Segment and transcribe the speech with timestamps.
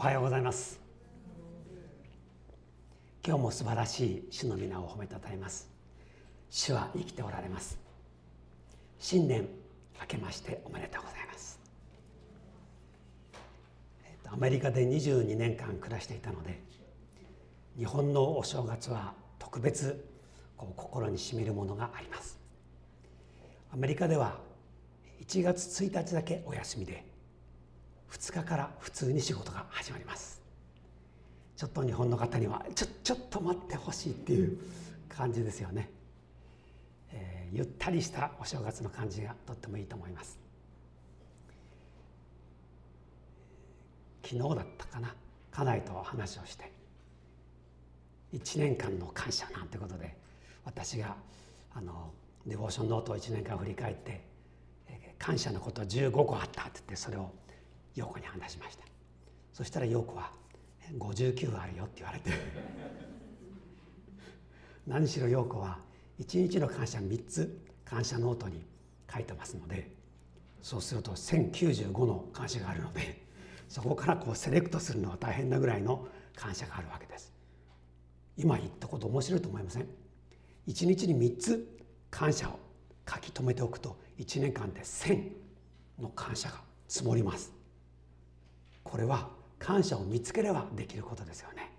[0.00, 0.80] おはようございます。
[3.22, 5.68] 今日も素晴らしい主の皆を褒めたたえます。
[6.48, 7.78] 主は生きておられます。
[8.98, 9.46] 新年
[10.00, 11.60] 明けましておめでとうございます。
[14.06, 16.58] えっとアメリカで22年間暮らしていたので
[17.76, 20.02] 日本のお正月は特別
[20.56, 22.38] こう心にしみるものがあります。
[23.70, 24.38] アメリカでは
[25.20, 27.09] 1月1日だけお休みで
[28.10, 30.40] 2日から普通に仕事が始まります。
[31.56, 34.58] ちょっと日本の方にはちょちょっと待ってほしいっていう
[35.08, 35.90] 感じですよね、
[37.12, 40.38] えー、ゆったりしたお正月の感じがとってもいいと思います。
[44.22, 45.14] 昨日だったかな。
[45.50, 46.72] 家内と話をして
[48.32, 50.16] 1年間の感謝なんてことで
[50.64, 51.16] 私が
[51.74, 52.12] あの
[52.46, 54.24] デボーションノートを1年間振り返って
[55.18, 57.30] 感謝のこと15個あったって言ってそれを
[57.94, 58.84] 陽子に話しました。
[59.52, 60.32] そしたら陽子は
[60.98, 62.30] 「59あるよ」って言われて。
[64.86, 65.78] 何しろ陽子は
[66.18, 68.64] 1日の感謝3つ感謝ノートに
[69.12, 69.90] 書いてますので
[70.62, 73.26] そうすると1095の感謝があるので
[73.68, 77.32] そこからこうセレクトするのは大変なぐらいの感謝があるわけです。
[78.36, 79.86] 今言ったこと面白いと思いません
[80.66, 81.78] ？1日に3つ
[82.10, 82.58] 感謝を
[83.08, 85.32] 書き留めておくと1年間で1000
[86.00, 87.59] の感謝が積もります。
[88.82, 91.72] これは感謝を見つければできることですよね。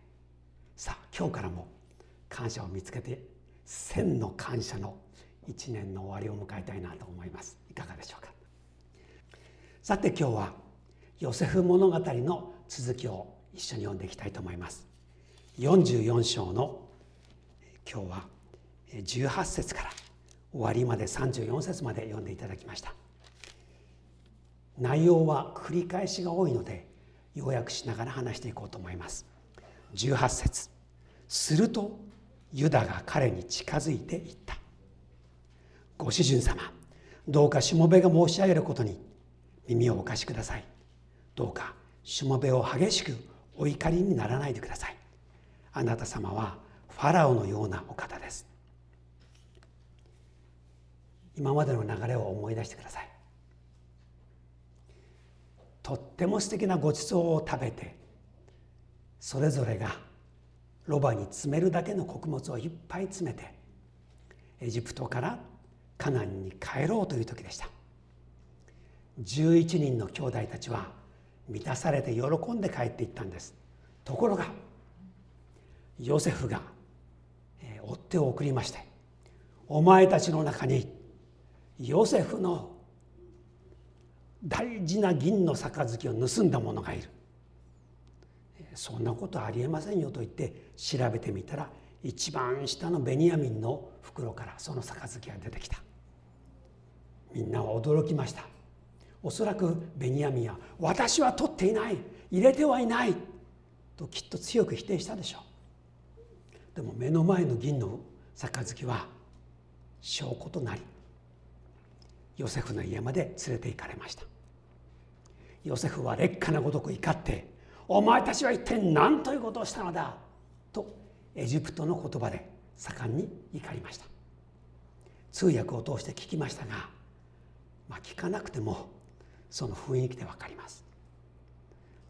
[0.76, 1.68] さあ今日からも
[2.30, 3.24] 感謝を見つけて
[3.68, 4.96] 1000の感謝の
[5.48, 7.58] 1年の終わりを迎えたいなと思います。
[7.70, 8.32] いかがでしょうか。
[9.82, 10.54] さて今日は
[11.20, 14.88] ヨセフ物語の続きを一緒に読んでいきたいと思います。
[15.60, 16.88] 44章の
[17.92, 18.28] 今日は
[18.94, 19.90] 18節から
[20.52, 22.94] 終わりまで34節まで読んでいただきました。
[24.78, 26.91] 内容は繰り返しが多いので
[27.36, 29.26] 要約しながら話していこうと思います。
[29.96, 30.70] 18節。
[31.28, 32.00] すると
[32.52, 34.58] ユダが彼に近づいていった。
[35.98, 36.74] ご主人様
[37.28, 39.00] どうかしもべが申し上げることに
[39.68, 40.64] 耳をお貸しください。
[41.36, 43.16] どうかしもべを激しく
[43.56, 44.98] お怒りにならないでください。
[45.74, 46.58] あなた様は
[46.90, 48.46] ファラオのようなお方です。
[51.38, 53.11] 今までの流れを思い出してください。
[55.84, 57.96] とっても素敵なごちそうを食べて
[59.20, 59.96] それぞれが
[60.88, 63.54] ロバに詰めるだけの穀物をいっぱい詰めて
[64.60, 65.40] エジプトから
[65.98, 67.70] カナンに帰ろうという時でした。
[69.24, 70.92] 11人の兄弟たちは
[71.48, 73.54] 満たされて喜んで帰っていったんです。
[74.04, 74.48] ところが
[76.00, 76.62] ヨセフが
[77.84, 78.80] 追っ手を送りまして
[79.68, 80.92] お前たちの中に
[81.80, 82.72] ヨセフの
[84.44, 87.10] 大事な銀の杯を盗んだ者がいる。
[88.74, 91.70] そんなことありえませんよと言って調べてみたら
[92.04, 95.78] 一番下のベニヤミンの袋からその杯が出てきた。
[97.34, 98.46] みんなは驚きました。
[99.24, 101.98] おそらくベニヤミンは「私は取っていない
[102.32, 103.16] 入れてはいない」
[103.96, 106.76] ときっと強く否定したでしょう。
[106.76, 108.00] でも目の前の銀の
[108.36, 109.08] 杯は
[110.02, 110.82] 証拠となり
[112.38, 114.24] ヨセフの家まで連れて行かれました。
[115.64, 117.48] ヨセフは劣化なごとく怒って
[117.88, 120.18] 「お前たちは一体何ということをしたのだ!」
[120.74, 120.96] と
[121.36, 124.06] エジプトの言葉で盛んに怒りました。
[125.32, 126.90] 通訳を通して聞きましたが、
[127.88, 128.90] まあ、聞かなくても
[129.50, 130.84] その雰囲気で分かります。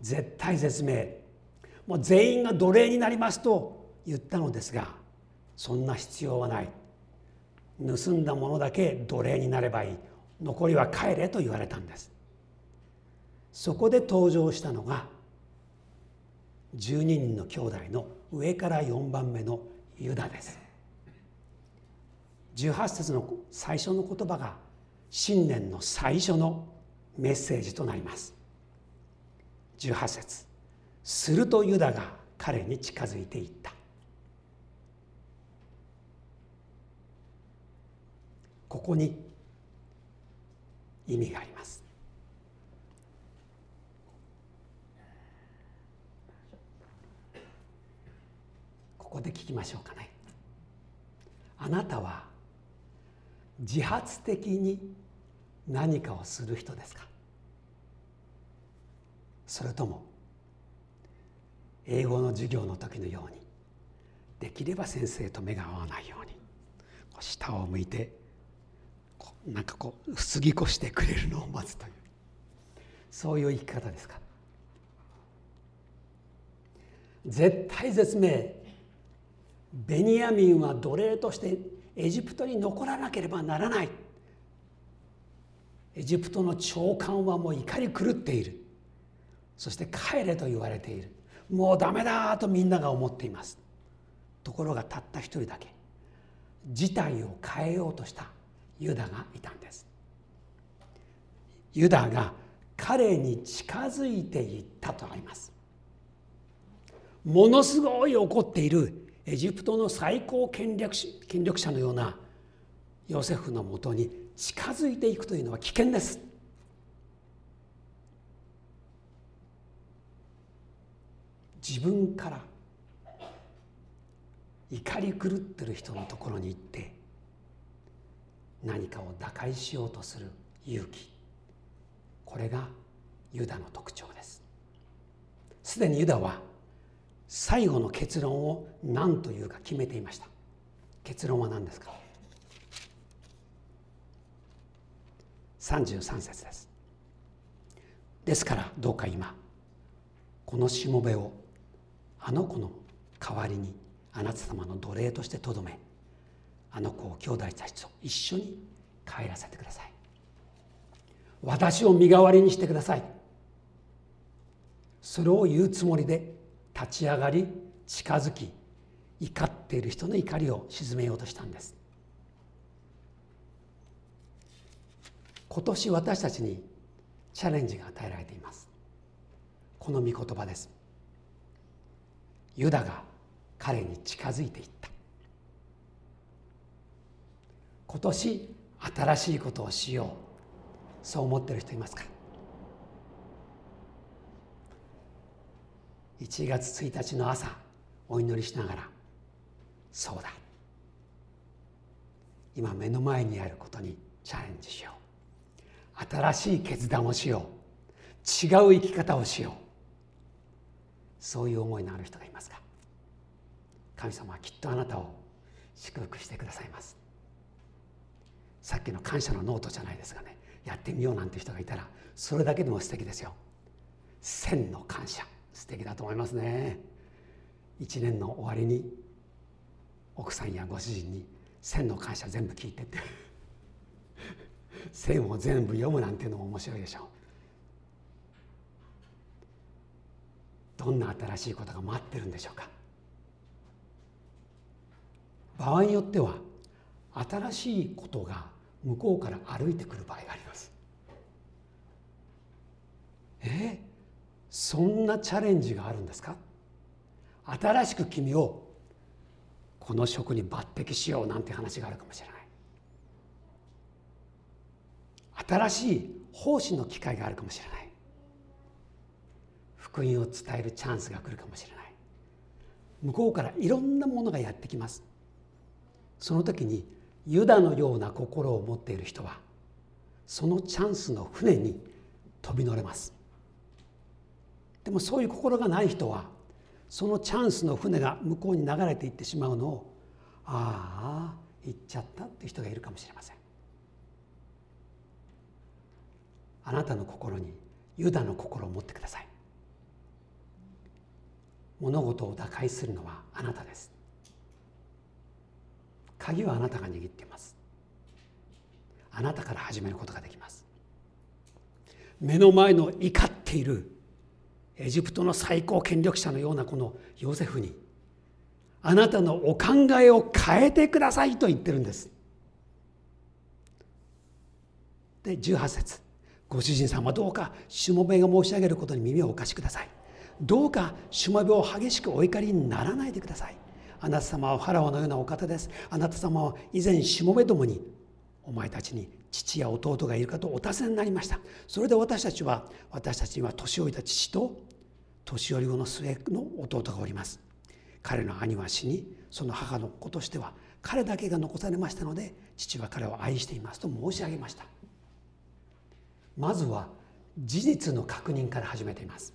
[0.02, 1.22] 絶対絶命。
[1.86, 4.96] もう全員が奴隷になりますと言ったのですが
[5.56, 6.70] そんな必要はない。
[7.80, 9.98] 盗んだものだけ奴隷になればいい。
[10.42, 12.12] 残りは帰れと言われたんです。
[13.52, 15.08] そこで登場したのが
[16.76, 19.60] 12人の兄弟の上から4番目の
[19.98, 20.58] ユダです。
[22.56, 24.56] 18節の最初の言葉が
[25.10, 26.68] 新年の最初の
[27.18, 28.34] メッセージとなります。
[29.80, 30.46] 18節
[31.04, 33.74] するとユダが彼に近づいていった。
[38.68, 39.31] ここに
[41.08, 41.84] 意味があります。
[48.98, 50.10] ここで聞きましょうかね。
[51.58, 52.24] あなたは
[53.60, 54.96] 自発的に
[55.68, 57.08] 何かをする人ですか？
[59.46, 60.06] それとも
[61.86, 63.38] 英語の授業の時のように
[64.40, 66.32] できれば先生と目が合わないように
[67.20, 68.21] 下を向いて
[69.46, 71.92] なんかこう過ぎ越してくれるのを待つという。
[73.10, 74.20] そういう生き方ですか。
[77.26, 78.56] 絶対絶命。
[79.74, 81.58] ベニヤミンは奴隷として
[81.96, 83.90] エジプトに残らなければならない。
[85.96, 88.58] エジプトの長官はもう怒り狂っている。
[89.58, 91.12] そして帰れと言われている。
[91.50, 93.60] もうダメだとみんなが思っています。
[94.44, 95.68] ところがたった一人だけ。
[96.70, 98.28] 事態を変えようとした。
[98.82, 99.86] ユダがいたんです。
[101.74, 102.34] ユダが
[102.76, 105.54] 彼に近づいていったとあります。
[107.24, 110.96] ものすごい怒っているエジプトの最高権力
[111.28, 112.18] 権力者のような
[113.08, 116.20] ヨセフのもとに近づいていくというのは危険です。
[121.66, 122.42] 自分から
[124.72, 127.01] 怒り狂ってる人のところに行って
[128.64, 130.32] 何かを打開しようとする
[130.66, 131.12] 勇気。
[132.26, 132.68] これが
[133.34, 134.44] ユダの特徴です。
[135.64, 136.40] すでにユダは
[137.28, 140.28] 最後の結論を何というか決めていました。
[141.04, 141.92] 結論は何ですか
[145.60, 146.70] ？33節です。
[148.26, 149.36] ですからどうか今
[150.46, 151.32] このしもべを
[152.20, 152.72] あの子の
[153.20, 153.74] 代わりに
[154.14, 155.80] あなた様の奴隷としてとどめ
[156.72, 158.58] あの子を兄弟たちと一緒に
[159.06, 159.92] 帰らせてください。
[161.44, 163.04] 私を身代わりにしてください。
[165.02, 166.34] それを言うつもりで
[166.74, 167.48] 立ち上がり
[167.88, 168.52] 近づき
[169.20, 171.76] 怒っている人の怒りを鎮めようとしたんです。
[175.50, 176.64] 今年私たちに
[177.34, 178.70] チャレンジが与えられています。
[179.80, 180.70] この御言葉です。
[182.56, 183.04] ユダが
[183.58, 184.91] 彼に近づいていった。
[187.92, 188.56] 今年
[188.96, 190.08] 新しいことをしよう。
[191.04, 192.06] そう思ってる人いますか
[196.22, 197.48] ？1月1日の朝
[198.08, 198.88] お祈りしながら。
[199.92, 200.32] そうだ。
[202.56, 204.92] 今目の前にあることにチャレンジしよ
[206.00, 206.06] う。
[206.10, 207.44] 新しい決断をしよう。
[208.46, 209.54] 違う生き方をしよう。
[211.20, 212.62] そういう思いのある人がいますか？
[213.98, 215.14] 神様はきっとあなたを
[215.76, 217.01] 祝福してくださいます。
[218.62, 220.38] さっきの感謝のノートじゃないですがね。
[220.66, 223.34] やってみようなんて人がいたらそれだけでも素敵ですよ。
[224.22, 225.26] 千の感謝。
[225.54, 226.80] 素敵だと思いますね。
[227.80, 228.86] 一年の終わりに
[230.16, 231.26] 奥さんやご主人に
[231.62, 233.00] 千の感謝全部聞いてって。
[234.94, 237.06] 千を全部読むなんていうのも面白いでしょう。
[240.78, 242.70] どんな新しいことが待ってるんでしょうか。
[245.58, 246.38] 場合によっては
[247.14, 248.46] 新しいことが
[248.84, 250.72] 向こうから歩いてくる場合があります。
[253.42, 253.80] え？
[254.50, 256.36] そんなチャレンジがあるんですか？
[257.46, 258.68] 新しく君を
[259.80, 262.38] この職に抜擢しようなんて話があるかもしれない。
[265.48, 267.90] 新しい奉仕の機会があるかもしれない。
[269.76, 271.94] 福音を伝えるチャンスが来るかもしれない。
[273.02, 275.04] 向こうからいろんなものがやってきます。
[276.20, 276.86] その時に
[277.28, 279.38] ユダのような心を持っている人は
[280.26, 281.80] そのチャンスの船に
[282.42, 283.14] 飛び乗れます。
[284.84, 286.26] でもそういう心がない人は
[286.90, 289.94] そのチャンスの船が向こうに流れていってしまうのを
[290.46, 293.36] ああ行っちゃったって人がいるかもしれません。
[296.64, 297.54] あなたの心に
[297.98, 299.28] ユダの心を持ってください。
[301.80, 303.92] 物事を打開するのはあなたです。
[306.22, 307.56] 鍵はあなたが握っています。
[309.12, 310.64] あなたから始めることができます。
[312.20, 313.92] 目の前の怒っている
[314.78, 317.76] エジプトの最高権力者のようなこのヨセフに
[318.84, 322.10] あなたのお考えを変えてくださいと言ってるんです。
[325.24, 326.00] で18節。
[326.48, 329.90] ご主人様どうかしもべが申し上げることに耳をお貸しください。
[330.40, 333.61] どうかしもべを激しくお怒りにならないでください。
[334.02, 335.70] あなた様はファラオのようなお方です。
[335.90, 337.80] あなた様は以前しもべどもに
[338.44, 341.40] お前たちに父や弟がいるかとお尋ねになりました。
[341.68, 344.60] それで私たちは私たちには年老いた父と
[345.24, 347.40] 年寄り子の末の弟がおります。
[348.02, 354.66] 彼の兄は死にその母の子としては彼だけが残されましたので父は彼を愛していますと申し上げました。
[356.36, 356.88] まずは
[357.38, 359.34] 事実の確認から始めています。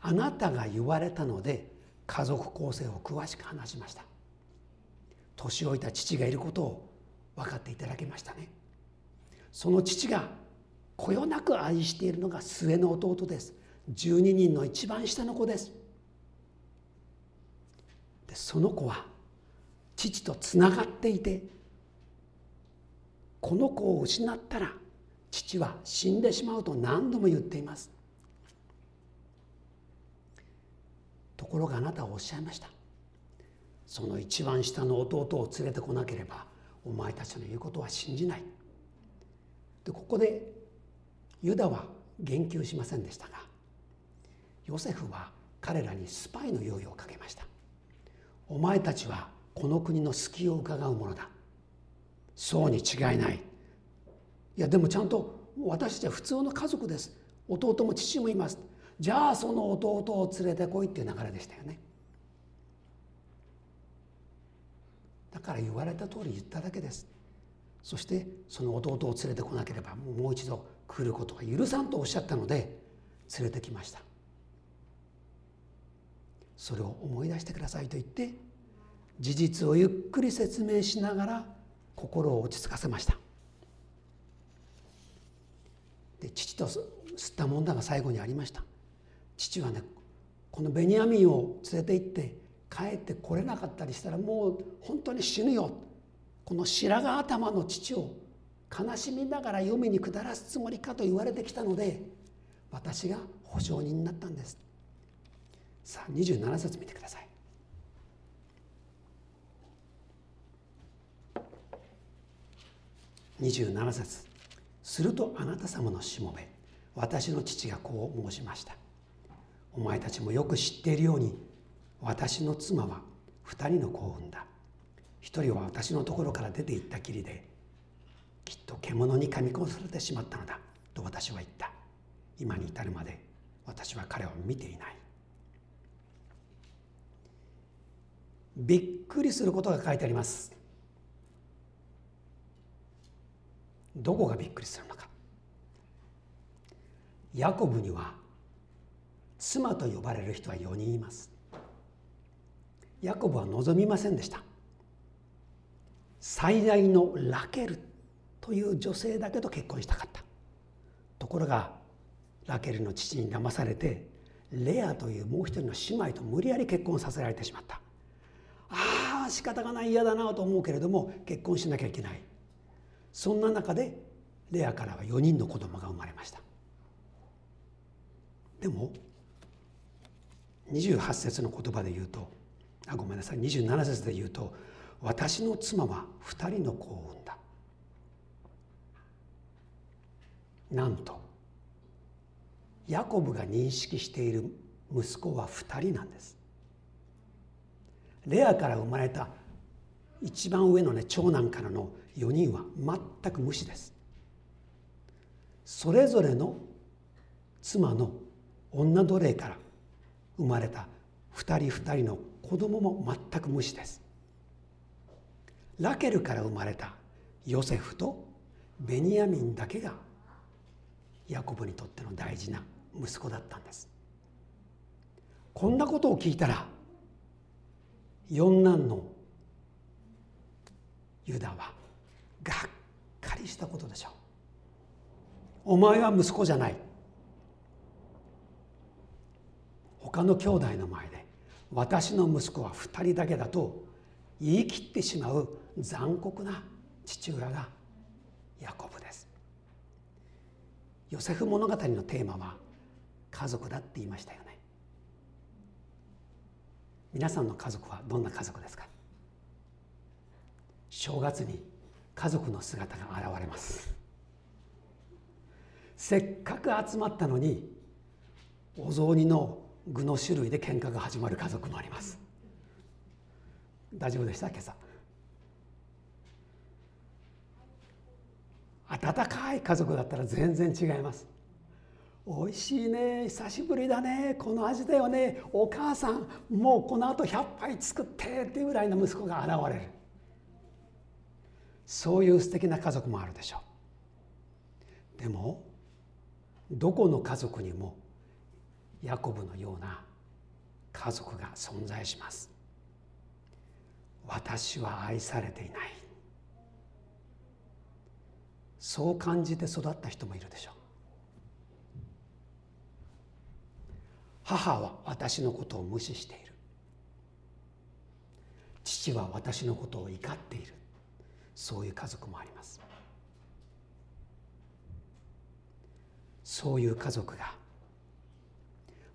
[0.00, 1.73] あなたが言われたので
[2.06, 4.04] 家族構成を詳しく話しました。
[5.36, 6.88] 年老いた父がいることを
[7.36, 8.48] 分かっていただけましたね。
[9.52, 10.28] その父が
[10.96, 13.54] こよなく愛しているのが末の弟です。
[13.92, 15.72] 12人の一番下の子です。
[18.26, 19.06] でその子は
[19.96, 21.44] 父とつながっていて
[23.40, 24.72] この子を失ったら
[25.30, 27.93] 父は死んでしまうと何度も言っています。
[31.36, 32.68] ところがあなたはおっしゃいました。
[33.86, 36.46] その一番下の弟を連れてこなければ
[36.84, 38.42] お前たちの言うことは信じない。
[39.84, 40.50] でここで
[41.42, 41.84] ユダは
[42.18, 43.34] 言及しませんでしたが
[44.66, 47.44] ヨセフは彼らにスパイの用意をかけました。
[48.48, 51.28] お前たちはこの国の隙を伺うものだ。
[52.34, 53.40] そうに違いない。
[54.56, 57.16] いやでもちゃんと私たちは普通の家族です。
[57.48, 58.58] 弟も父もいます。
[59.00, 61.80] じゃあその弟を連れてこいっていう流れでしたよね。
[65.32, 67.06] だから言われた通り言っただけです。
[67.82, 72.78] そしてその弟を連れてこなければもう一度来ることは許さんとおっしゃったので
[73.38, 74.00] 連れてきました。
[76.56, 78.30] それを思い出してくださいと言って
[79.20, 81.44] 事実をゆっくり説明しながら
[81.94, 83.18] 心を落ち着かせました。
[86.20, 88.62] で父と吸ったもんだが最後にありました。
[89.36, 89.82] 父はね
[90.50, 92.36] このベニヤミンを連れて行って
[92.70, 95.72] 帰ってこれなかったりしたらもう本当に死ぬよ。
[96.44, 98.14] この白髪頭の父を
[98.76, 102.02] 悲しみながら読みに下らすつもりかと言われてきたので
[102.70, 104.58] 私が保証人になったんです。
[105.84, 107.28] さあ27節見てください。
[113.40, 114.24] 27節。
[114.82, 116.46] するとあなた様のしもべ
[116.94, 118.76] 私の父がこう申しました。
[119.76, 121.36] お前たちもよく知っているように
[122.00, 123.00] 私の妻は
[123.48, 124.44] 2人の子を産んだ。
[125.20, 127.48] 一人は私のところから出て行ったきりで
[128.44, 130.60] きっと獣に噛み殺されてしまったのだ
[130.92, 131.70] と私は言った。
[132.38, 133.18] 今に至るまで
[133.66, 134.96] 私は彼を見ていない。
[138.56, 140.52] びっくりすることが書いてあります。
[143.96, 145.08] どこがびっくりするのか。
[147.34, 148.14] ヤコブには
[149.46, 151.30] 妻と呼ばれる人は4人います。
[153.02, 154.42] ヤコブは望みませんでした。
[156.18, 157.78] 最大のラケル
[158.40, 160.24] という女性だけと結婚したかった。
[161.18, 161.72] ところが
[162.46, 164.06] ラケルの父に騙されて
[164.50, 167.82] レアというもう一人の姉妹と無理やり結婚させられてしまった。
[168.70, 172.22] ああ仕方がない嫌だなと思うけれども結婚しなきゃいけない。
[173.12, 173.98] そんな中で
[174.50, 176.40] レアからは4人の子供が生まれました。
[178.62, 178.90] でも
[180.72, 182.30] 28節の言葉で言うと
[182.86, 183.38] あごめんなさい。
[183.38, 184.52] 27節で言うと
[185.00, 187.36] 私の妻は2人の子を産んだ。
[190.70, 191.20] なんと
[192.88, 194.44] ヤコブが認識している
[194.94, 196.36] 息子は2人なんです。
[198.26, 199.28] レアから生まれた
[200.22, 202.62] 一番上のね長男からの4人は
[203.22, 203.94] 全く無視です。
[205.64, 206.56] それぞれの
[207.62, 208.12] 妻の
[208.70, 209.56] 女奴隷から
[210.36, 210.86] 生まれた
[211.34, 214.02] 2人2人の子供も全く無視です。
[215.80, 216.94] ラケルから生まれた
[217.46, 218.24] ヨセフと
[218.80, 219.94] ベニヤミンだけが
[221.28, 222.62] ヤコブにとっての大事な
[222.96, 223.88] 息子だったんです。
[225.52, 226.66] こんなことを聞いたら
[228.30, 229.04] 四男の
[231.26, 231.72] ユダは
[232.42, 232.56] がっ
[233.20, 234.12] かりしたことでしょう。
[235.64, 236.76] お前は息子じゃない。
[240.14, 241.26] 他の兄弟の前で
[241.72, 243.82] 私の息子は2人だけだと
[244.40, 246.62] 言い切ってしまう残酷な
[247.04, 247.68] 父親が
[248.60, 249.26] ヤコブです。
[251.10, 252.54] ヨセフ物語のテーマは
[253.32, 254.56] 家族だって言いましたよね。
[257.12, 258.86] 皆さんの家族はどんな家族ですか？
[260.90, 261.60] 正月に
[262.14, 263.92] 家族の姿が現れます。
[265.96, 267.68] せっかく集まったのに
[268.76, 272.18] お雑煮の具の種類で喧嘩が始まる家族もあります。
[273.94, 274.48] 大丈夫でした？
[274.48, 274.74] 今朝。
[278.88, 281.26] 温かい家族だったら全然違います。
[282.26, 289.90] おいしいね久しぶりだねこの味だよねお母さんもうこのあと100杯作ってっていうぐらいの息子が現れる。
[291.84, 293.58] そういう素敵な家族もあるでしょ
[295.18, 295.20] う。
[295.22, 295.62] でも
[296.70, 297.94] どこの家族にも
[299.04, 300.00] ヤコブのような
[300.92, 302.50] 家族が存在します。
[304.26, 305.78] 私は愛されていない。
[308.78, 310.74] そう感じて育った人もいるでしょう。
[314.42, 316.52] 母は私のことを無視している。
[318.84, 320.72] 父は私のことを怒っている。
[321.54, 322.80] そういう家族もあります。
[326.42, 327.63] そういう家族が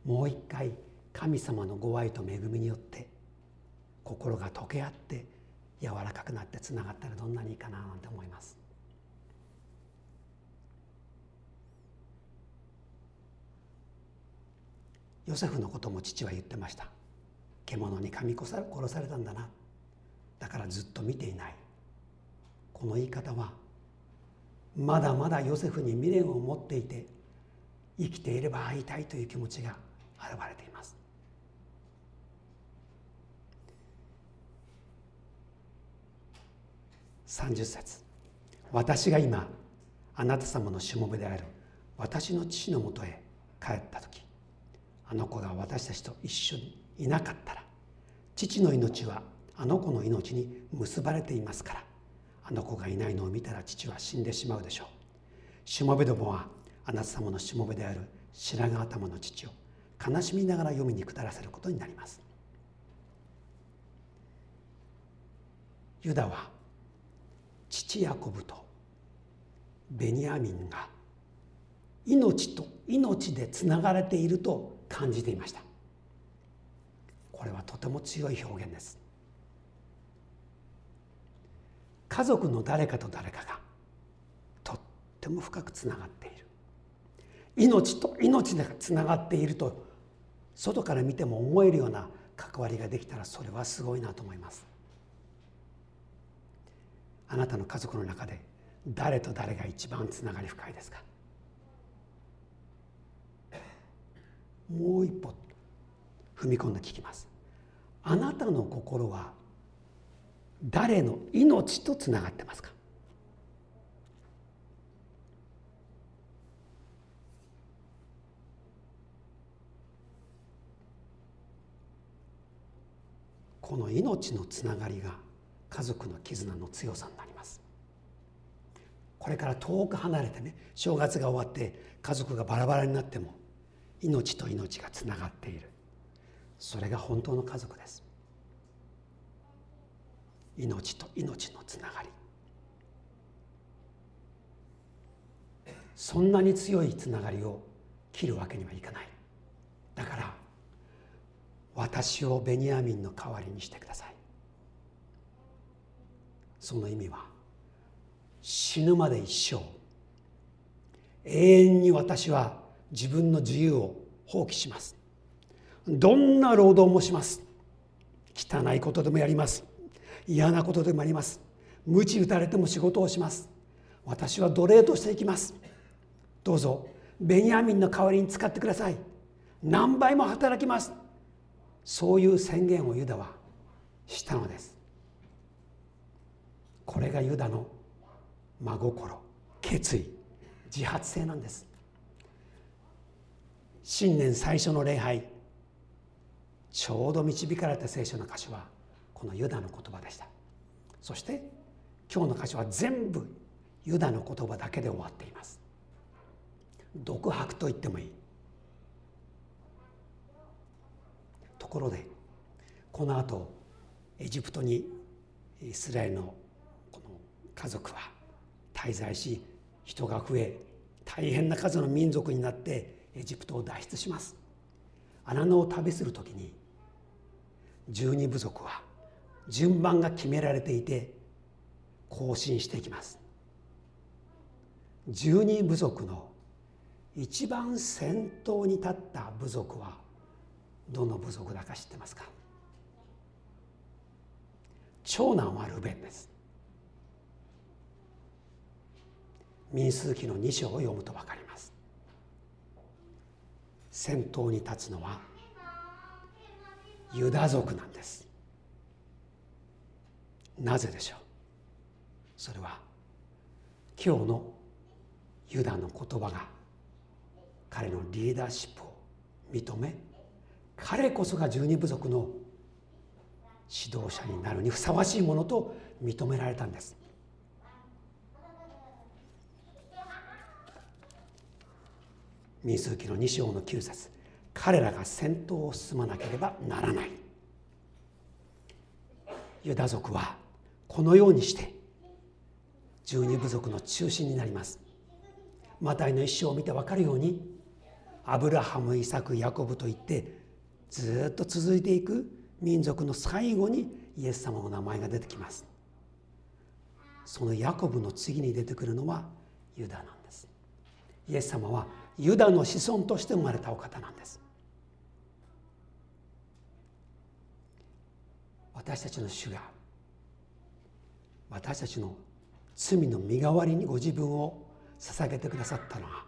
[0.10, 0.72] もう一回
[1.13, 3.08] 神様のご愛と恵みによって
[4.04, 5.24] 心が溶け合って
[5.84, 8.58] 柔らかくなってつながったらどんなにいいかななんて思います。
[15.28, 16.88] ヨセフのことも父は言ってました。
[17.68, 18.50] 獣に噛み殺
[18.88, 19.48] されたんだな。
[20.39, 21.56] だからずっと見ていない。
[22.74, 23.51] この言い方は
[24.75, 27.06] まだまだヨセフに未練を持っていて
[28.00, 29.78] 生きていれば会いたいという気持ちが
[30.19, 30.95] 現れています。
[37.27, 38.03] 30節。
[38.71, 39.47] 私が今
[40.15, 41.43] あなた様のしもべである。
[41.97, 43.21] 私の父のもとへ
[43.61, 44.23] 帰った時。
[45.07, 47.63] あの子が私たちと一緒にいなかったら。
[48.35, 49.21] 父の命は
[49.57, 51.83] あの子の命に結ばれていますから。
[52.43, 54.88] あの子がいないのを見たら父は死んでしまうでしょう。
[55.69, 56.47] しもべどもは
[56.85, 58.01] あなた様のしもべである
[58.33, 59.49] 白髪頭の父を
[60.06, 62.22] 悲しみながら読みに下らせることになります。
[66.01, 66.50] ユダは
[67.70, 68.56] 父ヤコブと
[69.91, 70.88] ベニヤミンが
[72.06, 75.62] 命と命でつながれていると感じていました。
[77.32, 78.98] これはとても強い表現です。
[82.08, 83.60] 家族の誰かと誰かが
[84.63, 84.79] とっ
[85.22, 86.46] ても深くつながっている。
[87.56, 89.88] 命と命がつながっていると
[90.62, 94.68] 外から見ても思えるような関わりができたらそれはすごいなと思います。
[97.30, 98.41] あなたの家族の中で
[98.86, 101.02] 誰と誰が一番つながり深いですか？
[104.69, 105.34] もう一歩
[106.36, 107.30] 踏み込んで聞きます。
[108.04, 109.32] あなたの心は
[110.62, 112.72] 誰の命とつながってますか？
[123.69, 125.12] この命のつながりが
[125.69, 127.62] 家族の絆の強さになります。
[129.19, 133.36] これから遠く離れてね正月が終わって家族がバラバラになっても
[134.01, 135.69] 命と命がつながっている。
[136.58, 138.03] それが本当の家族です。
[140.58, 142.10] 命と命のつながり。
[145.95, 147.62] そんなに強いつながりを
[148.13, 149.08] 切るわけにはいかない。
[149.93, 150.38] だから
[151.80, 154.13] 私をベニヤミンの代わりにしてください。
[156.60, 157.26] その意味は
[158.42, 159.63] 死ぬまで一生
[161.24, 162.58] 永遠に私は
[162.92, 164.98] 自分の自由を放棄します。
[165.88, 167.42] どんな労働もします。
[168.36, 169.63] 汚いことでもやります。
[170.28, 171.39] 嫌なことでもあります。
[171.88, 173.48] 鞭打たれても仕事をします。
[174.06, 175.56] 私は奴隷としていきます。
[176.44, 176.88] どうぞ
[177.22, 178.98] ベニヤミンの代わりに使ってください。
[179.63, 180.92] 何倍も働きます。
[181.89, 183.32] そういう宣言をユダは
[184.06, 184.75] したのです。
[186.86, 187.65] これがユダの
[188.62, 189.19] 真心
[189.60, 190.08] 決意
[190.65, 191.65] 自発性なんです。
[193.82, 195.23] 新年最初の礼拝
[196.71, 198.67] ちょうど導かれた聖書の箇所は
[199.12, 200.28] このユダの言葉でした。
[201.02, 201.41] そして
[202.13, 203.36] 今日の箇所は全部
[203.84, 205.60] ユダの言葉だけで終わっています。
[206.97, 208.18] 独白と言ってもいい。
[211.60, 212.08] ところで
[212.91, 213.54] この後
[214.17, 214.86] エジプトに
[215.62, 216.34] イスラエルの
[216.91, 217.12] この
[217.54, 217.98] 家族は
[218.74, 219.41] 滞在し
[219.86, 220.58] 人が増え
[221.06, 224.36] 大変な数の民族になってエジプトを脱出します。
[225.26, 226.54] 荒野を旅する時に
[227.89, 228.82] 十二部族は
[229.48, 231.13] 順番が決められていて
[232.10, 233.19] 行進していきます。
[235.08, 236.30] 十二部族の
[237.15, 239.98] 一番先頭に立った部族は
[240.89, 242.25] どの部族だか知ってますか？
[245.04, 246.30] 長男はルベンです。
[249.71, 251.73] 民数記の2章を読むと分かります。
[253.91, 255.19] 先頭に立つのは
[257.13, 258.28] ユダ族なんです。
[260.60, 261.19] なぜでしょう？
[262.36, 262.80] それは
[264.04, 264.43] 今日の
[265.49, 266.47] ユダの言葉が
[267.69, 268.95] 彼のリーダーシップを
[269.52, 269.95] 認め
[270.82, 272.30] 彼こそが十二部族の
[273.70, 276.98] 指導者になるにふさわしいものと認められたんです。
[282.63, 284.10] 民数記の2章の9節。
[284.54, 287.12] 彼らが先頭を進まなければならない。
[289.63, 290.36] ユダ族は
[290.88, 291.74] このようにして
[293.06, 294.80] 十二部族の中心になります。
[295.80, 297.42] マタイの一生を見て分かるように
[298.26, 300.38] アブラハムイサクヤコブといって
[300.89, 302.30] ずっと続いていく
[302.62, 305.65] 民族の最後にイエス様の名前が出てきます。
[307.25, 309.30] そのヤコブの次に出てくるのは
[309.75, 310.47] ユダなんです。
[311.28, 314.39] イエス様はユダの子孫として生まれたお方なんです。
[318.73, 319.62] 私たちの主が
[321.49, 322.15] 私たちの
[322.75, 324.65] 罪の身代わりにご自分を
[324.99, 326.23] 捧げてくださったのは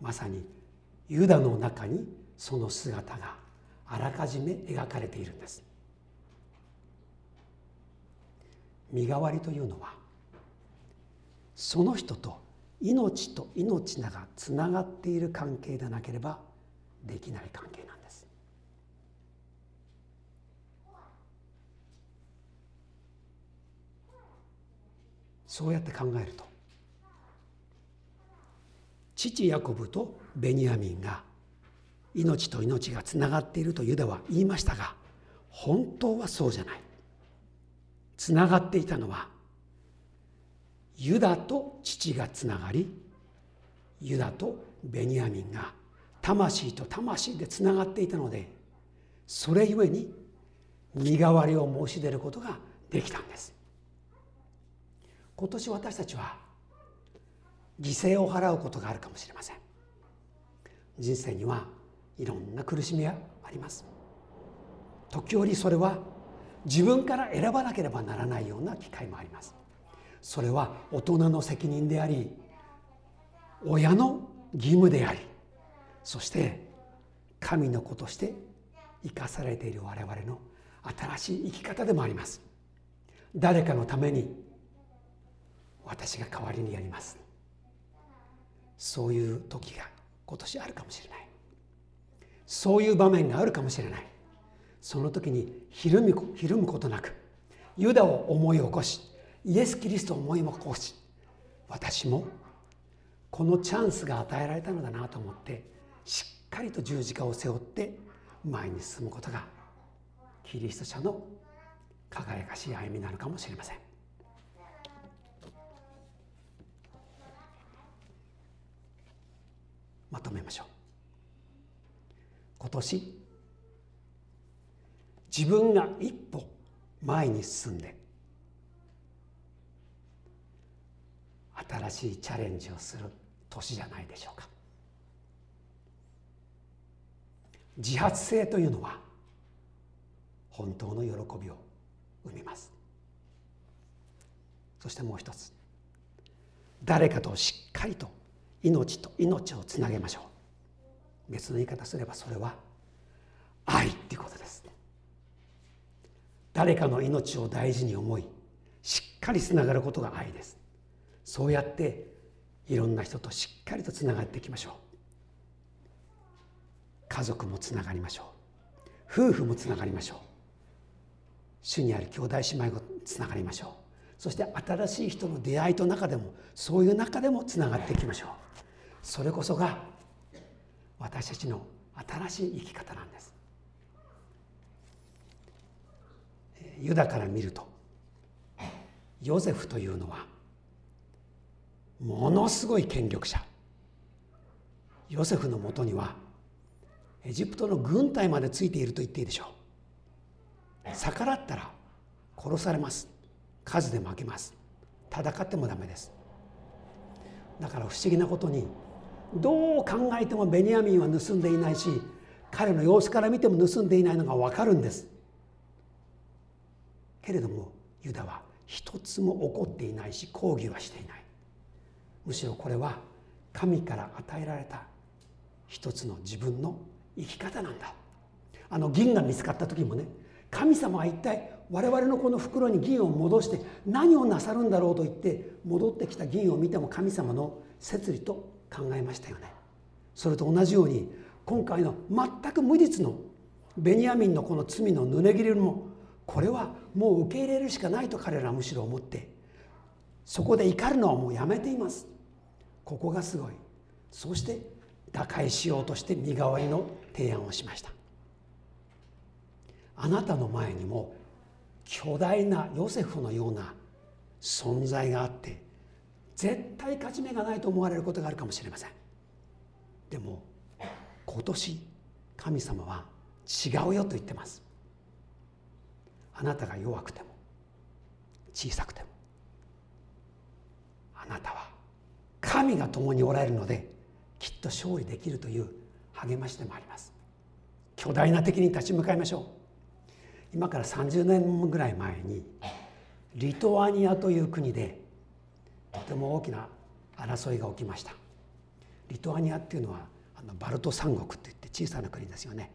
[0.00, 0.44] まさに
[1.08, 2.06] ユダの中に
[2.40, 3.34] その姿が
[3.86, 5.62] あらかじめ描かれているんです。
[8.90, 9.92] 身代わりというのは
[11.54, 12.40] その人と
[12.80, 16.38] 命と命ながつながっている関係でなければ
[17.04, 18.26] できない関係なんです。
[25.46, 26.44] そうやって考えると
[29.14, 31.28] 父ヤコブとベニヤミンが
[32.14, 34.94] 命と命がつながっているとユダは言いましたが
[35.50, 36.80] 本当はそうじゃない。
[38.16, 39.28] つながっていたのは
[40.96, 42.92] ユダと父がつながり
[44.00, 45.72] ユダとベニヤミンが
[46.20, 48.48] 魂と魂でつながっていたので
[49.26, 50.12] それゆえに
[50.94, 52.58] 身代わりを申し出ることが
[52.90, 53.54] できたんです。
[55.36, 56.36] 今年私たちは
[57.80, 59.56] 犠牲を払うことがあるかもしれません。
[60.98, 61.64] 人生には
[62.20, 63.86] いろんな苦しみがあります。
[65.08, 65.98] 時折それは
[66.66, 69.54] 自分から選ばなければならないような機会もあります。
[70.20, 72.30] それは大人の責任であり
[73.64, 75.18] 親の義務であり
[76.04, 76.68] そして
[77.40, 78.34] 神の子として
[79.02, 80.38] 生かされている我々の
[81.16, 82.42] 新しい生き方でもあります。
[83.34, 84.30] 誰かのために
[85.86, 87.18] 私が代わりにやります。
[88.76, 89.84] そういう時が
[90.26, 91.29] 今年あるかもしれない。
[92.52, 94.04] そういう場面があるかもしれない
[94.80, 97.14] その時にひるみひるむことなく
[97.78, 99.02] ユダを思い起こし
[99.44, 100.96] イエス・キリストを思い起こし
[101.68, 102.26] 私も
[103.30, 105.62] このチャンスが与えられたのだなと思って
[106.04, 107.96] しっかりと十字架を背負って
[108.44, 109.44] 前に進むことが
[110.42, 111.24] キリスト者の
[112.10, 113.76] 輝かしい歩みになのかもしれません。
[120.10, 120.69] まとめましょう
[122.60, 123.20] 今年
[125.36, 126.44] 自分が一歩
[127.02, 127.96] 前に進んで
[131.68, 133.04] 新しいチャレンジをする
[133.48, 134.48] 年じゃないでしょうか。
[137.78, 138.98] 自発性というのは
[140.50, 141.08] 本当の喜
[141.42, 141.56] びを
[142.24, 142.70] 生みます。
[144.80, 145.52] そしてもう一つ
[146.84, 148.10] 誰かとしっかりと
[148.62, 150.39] 命と命をつなげましょう。
[151.30, 152.54] 別の言い方すればそれは
[153.64, 154.64] 愛っていうことです
[156.52, 158.28] 誰かの命を大事に思い
[158.82, 160.58] しっかりつながることが愛です。
[161.24, 162.06] そうやって
[162.66, 164.72] いろんな人としっかりとつながっていきましょう。
[167.08, 168.32] 家族もつながりましょ
[169.08, 169.30] う。
[169.30, 170.18] 夫婦もつながりましょう。
[171.62, 173.70] 主にある兄弟姉妹もつながりましょう。
[174.18, 178.30] そして新しい人の出会いと中でもそういう中でもつながっていきましょう。
[179.02, 179.82] それこそが
[181.00, 181.66] 私たちの
[182.06, 183.34] 新しい生き方なんです。
[186.78, 187.68] ユダから見ると
[189.22, 190.26] ヨゼフというのは
[192.00, 193.42] ものすごい権力者。
[195.08, 196.14] ヨセフのもとには
[197.24, 199.54] エジプトの軍隊までついていると言っていいでしょ
[200.86, 200.96] う。
[200.96, 201.70] 逆らったら
[202.38, 203.08] 殺されます。
[203.64, 204.54] 数で負けます。
[205.10, 206.12] 戦ってもダメです。
[207.60, 208.66] だから不思議なことに
[209.34, 211.88] どう考えてもベニヤミンは盗んでいないし
[212.50, 215.06] 彼の様子から見ても盗んでいないのが分かるんです。
[217.22, 221.22] けれどもユダは一つも怒っていないし抗議はしていない。
[222.26, 222.98] むしろこれは
[223.52, 224.82] 神から与えられた
[225.66, 226.78] 一つの自分の
[227.16, 227.94] 生き方なんだ。
[228.68, 230.04] あの銀が見つかった時もね
[230.50, 239.52] 神様は一体我々のこの袋に銀を戻して何をなさるんだろうと言って戻ってきた銀を見ても神様の摂理と考えましたよね。
[240.14, 241.10] それと同じように
[241.44, 243.14] 今回の全く無実の
[243.76, 245.88] ベニヤミンのこの罪の濡れ切れも
[246.26, 249.28] これはもう受け入れるしかないと彼らはむしろ思って
[250.24, 252.06] そこで怒るのはもうやめています。
[252.84, 253.52] ここがすごい。
[254.10, 254.60] そして
[255.12, 257.90] 打開しようとして身代わりの提案をしました。
[259.96, 261.12] あなたの前にも
[261.84, 263.74] 巨大なヨセフのような
[264.40, 265.60] 存在があって
[266.40, 268.90] 絶対勝ち目がないと思われることがあるかもしれません。
[270.08, 270.42] でも
[271.26, 271.86] 今年
[272.34, 273.04] 神様は
[273.46, 274.62] 違うよと言ってます。
[276.34, 277.26] あなたが弱くても
[278.54, 279.08] 小さくても
[281.14, 281.68] あなたは
[282.40, 283.92] 神が共におられるので
[284.38, 285.68] きっと勝利できるという
[286.14, 287.12] 励ましでもあります。
[287.96, 289.44] 巨大な敵に立ち向かいましょう。
[290.54, 292.42] 今から30年ぐらい前に
[293.34, 295.09] リトアニアという国で
[295.92, 296.68] とても大きな
[297.16, 298.12] 争いが起きました。
[299.08, 302.70] リトアニアっていうのはあのバルト三国っていって小さな国ですよね。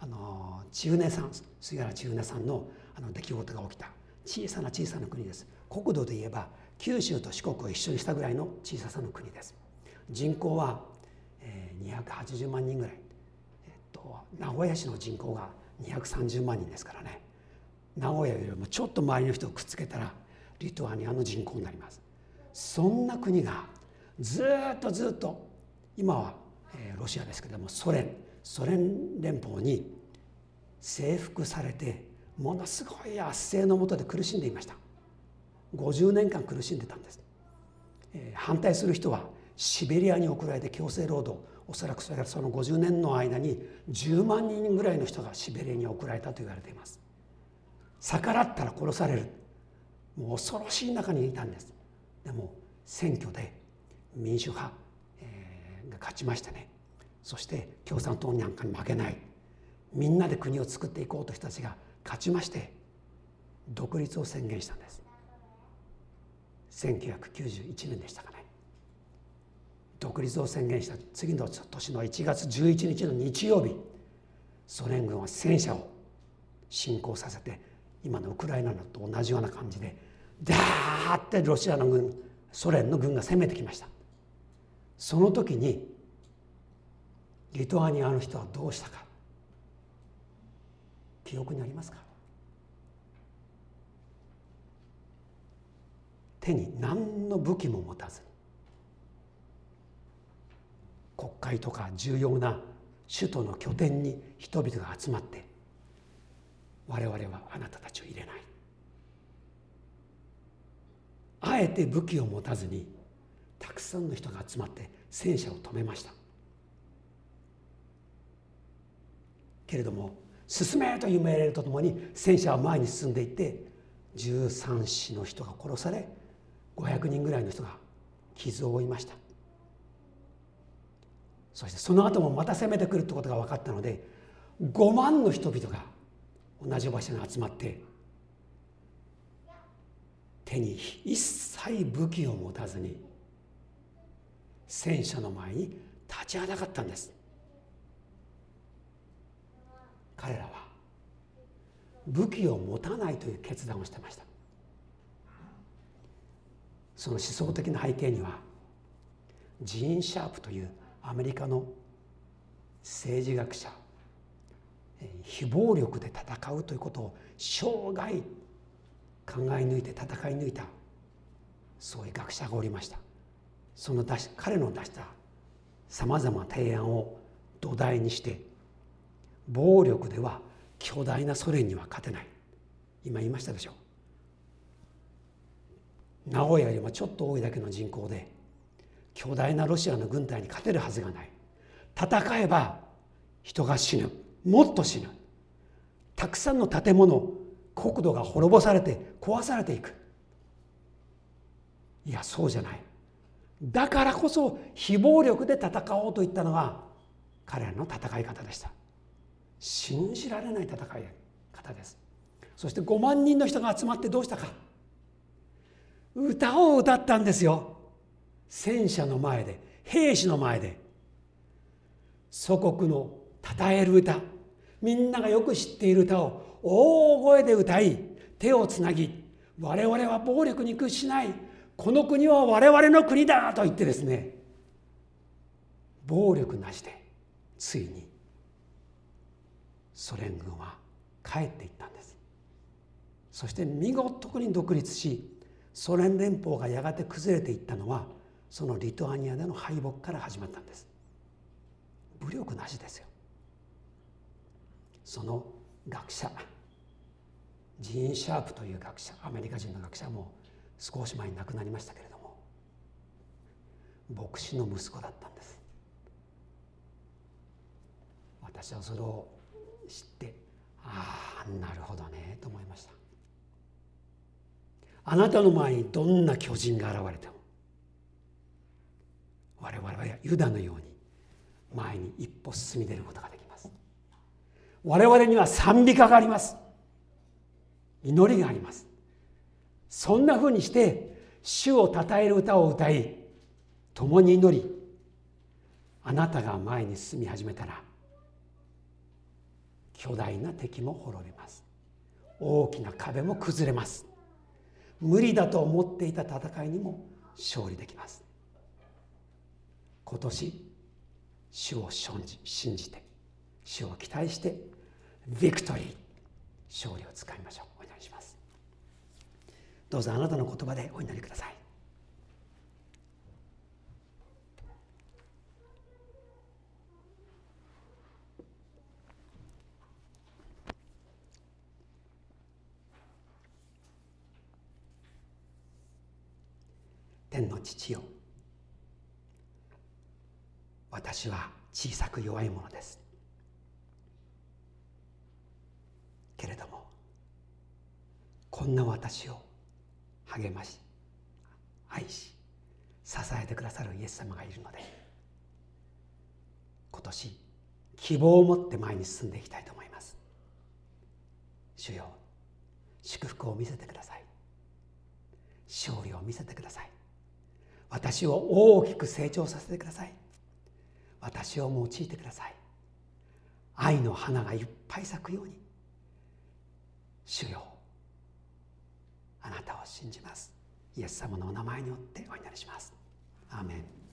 [0.00, 3.90] あの中ネ山杉原中ネ山のあの出来事が起きた。
[4.24, 5.46] 小さな小さな国です。
[5.68, 6.48] 国土で言えば
[6.78, 9.54] 九州と四国を一緒にしたぐらいの小ささの国です。
[10.10, 10.80] 人口は、
[11.40, 12.94] えー、280万人ぐらい、
[13.66, 15.48] えっと、名古屋市の人口が
[15.82, 17.20] 230万人ですからね。
[17.96, 20.12] 名古屋よりもちょっと周りの人をくっつけたら
[20.58, 22.00] リトアニアの人口になります。
[22.54, 23.66] そんな国が
[24.20, 24.44] ず
[24.76, 25.44] っとずっと
[25.96, 26.34] 今は、
[26.96, 29.92] ロシアですけどもソ連ソ連連邦に
[30.80, 32.06] 征服されて
[32.38, 34.76] ものすごい圧政のもとで苦しんでいました。
[35.76, 37.20] 50年間苦しんでたんです、
[38.34, 39.24] 反対する人は
[39.56, 47.00] シベリアに送られて強制労働おそらくそれがその50年の間に10万人ぐらいの人がシベリアに送られたと言われています。
[48.00, 49.26] 逆らったら殺される。
[50.16, 51.73] もう恐ろしい中にいたんです。
[52.24, 53.52] でも選挙で
[54.14, 54.72] 民主派、
[55.20, 56.68] えー、が勝ちましてね。
[57.22, 59.16] そして共産党なんかに負けない。
[59.92, 62.72] みんなで国を作っていこうと人たちが勝ちまして
[63.68, 65.02] 独立を宣言したんです。
[66.70, 68.44] 1991年でしたかね。
[70.00, 73.74] 独立を宣言した次の年の1月11日の日曜日
[74.66, 75.88] ソ連軍は戦車を
[76.68, 77.60] 侵攻させて
[78.04, 79.96] 今のウクライナと同じような感じで
[80.42, 82.14] ダーってロシアの軍
[82.52, 83.88] ソ連の軍が攻めてきました。
[84.96, 85.86] その時に
[87.52, 89.04] リトアニアの人はどうしたか。
[91.24, 91.98] 記憶にありますか。
[96.40, 98.20] 手に何の武器も持たず
[101.16, 102.60] 国会とか重要な
[103.10, 105.46] 首都の拠点に人々が集まって
[106.86, 108.53] 我々はあなたたちを入れない。
[111.46, 112.86] あえて武器を持たずに
[113.58, 116.12] たくさんの人が集まって戦車を止めました。
[119.66, 120.14] けれども
[120.46, 123.64] 進めという命令とともに戦車は前に進んでいって
[124.16, 126.06] 13死の人が殺され
[126.76, 127.76] 500人ぐらいの人が
[128.34, 129.14] 傷を負いました。
[131.54, 134.04] そしてその後もまた攻めてくるってことが分かったので
[134.60, 135.84] 5万の人々が
[136.64, 137.80] 同じ場所に集まって
[140.54, 142.96] 手に一切武器を持たずに
[144.68, 145.76] 戦車の前に
[146.08, 147.12] 立ちはだかったんです。
[150.16, 150.64] 彼らは
[152.06, 154.24] 武器を持たないという決断をしてました。
[156.96, 158.38] その思想的な背景には
[159.62, 160.70] ジーン・シャープという
[161.02, 161.66] アメリカの
[162.82, 163.70] 政治学者
[165.22, 168.22] 非暴力で戦うということを生涯
[169.26, 170.64] 考え抜いて戦い抜いた。
[171.78, 172.98] そういう学者がおりました。
[173.76, 175.02] その出し彼の出した
[175.88, 177.18] さまざまな提案を
[177.60, 178.40] 土台にして
[179.48, 180.40] 暴力では
[180.78, 182.26] 巨大なソ連には勝てない。
[183.04, 183.72] 今言いましたでしょ
[186.28, 186.30] う。
[186.30, 188.30] 名古屋よりもちょっと多いだけの人口で
[189.12, 191.30] 巨大なロシアの軍隊に勝てるはずがない。
[191.96, 192.80] 戦えば
[193.42, 194.10] 人が死ぬ。
[194.44, 195.08] もっと死ぬ。
[196.16, 197.32] たくさんの建物
[197.74, 199.94] 国土が滅ぼされて壊されていく。
[202.06, 202.80] いやそうじゃない。
[203.62, 206.80] だからこそ非暴力で戦おうと言ったのが
[207.46, 208.70] 彼らの戦い方でした。
[209.58, 210.78] 信じられない戦い
[211.52, 211.98] 方です。
[212.56, 214.48] そして5万人の人が集まってどうしたか。
[216.14, 217.76] 歌を歌ったんですよ。
[218.48, 220.84] 戦車の前で兵士の前で。
[222.30, 223.10] 祖国の
[223.42, 224.18] 称える歌。
[224.82, 227.98] みんながよく知っている歌を大声で歌い
[228.38, 229.22] 手をつなぎ
[229.60, 231.28] 我々は暴力に屈しない
[231.76, 234.34] この国は我々の国だと言ってですね
[236.06, 237.04] 暴力なしで
[237.58, 238.08] ついに
[239.92, 240.74] ソ連軍は
[241.22, 242.16] 帰っていったんです。
[243.30, 245.30] そして見事に独立し
[245.72, 248.06] ソ連連邦がやがて崩れていったのは
[248.50, 250.86] そのリトアニアでの敗北から始まったんです。
[252.20, 253.06] 武力なしですよ。
[255.04, 255.44] その
[255.88, 256.30] 学者
[257.80, 260.32] ジーン・シャープという学者アメリカ人の学者も
[260.78, 262.36] 少し前に亡くなりましたけれども
[264.14, 265.58] 牧師の息子だったんです。
[268.42, 269.28] 私はそれを
[269.88, 270.34] 知って
[270.82, 272.92] ああなるほどねと思いました。
[275.04, 277.34] あなたの前にどんな巨人が現れても
[279.60, 280.82] 我々はユダのように
[281.74, 283.70] 前に一歩進み出ることができます。
[284.82, 286.56] 我々には賛美歌があります。
[288.04, 288.86] 祈りがあります。
[289.88, 293.16] そんなふうにして主をたたえる歌を歌い
[293.94, 294.70] 共に祈り
[296.02, 297.80] あなたが前に進み始めたら
[299.94, 301.64] 巨大な敵も滅びます。
[302.40, 304.04] 大きな壁も崩れます。
[305.00, 307.06] 無理だと思っていた戦いにも
[307.38, 308.22] 勝利できます。
[310.04, 310.64] 今年
[311.50, 313.02] 主を信じて
[313.64, 314.56] 主を期待して
[315.40, 315.94] ビクトリー
[316.68, 317.73] 勝利をつかみましょう。
[319.94, 321.54] どうぞあなたの言葉でお祈りください。
[337.30, 338.02] 天の父よ
[340.90, 342.98] 私は小さく弱いものです。
[346.36, 346.82] けれども
[348.50, 349.43] こんな私を
[350.36, 350.80] 励まし
[351.88, 352.34] 愛し
[353.04, 354.78] 支えてくださるイエス様がいるので
[356.90, 357.38] 今年
[357.96, 360.16] 希望を持って前に進んでいきたいと思います。
[361.76, 362.06] 主よ
[363.02, 364.22] 祝福を見せてください。
[365.68, 366.90] 勝利を見せてください。
[367.90, 370.12] 私を大きく成長させてください。
[371.20, 372.54] 私を用いてください。
[373.76, 375.52] 愛の花がいっぱい咲くように。
[377.24, 377.73] 主よ
[379.44, 380.52] あなたを信じます。
[380.96, 382.94] イエス様のお名前によってお祈りします。
[383.50, 384.03] アーメン。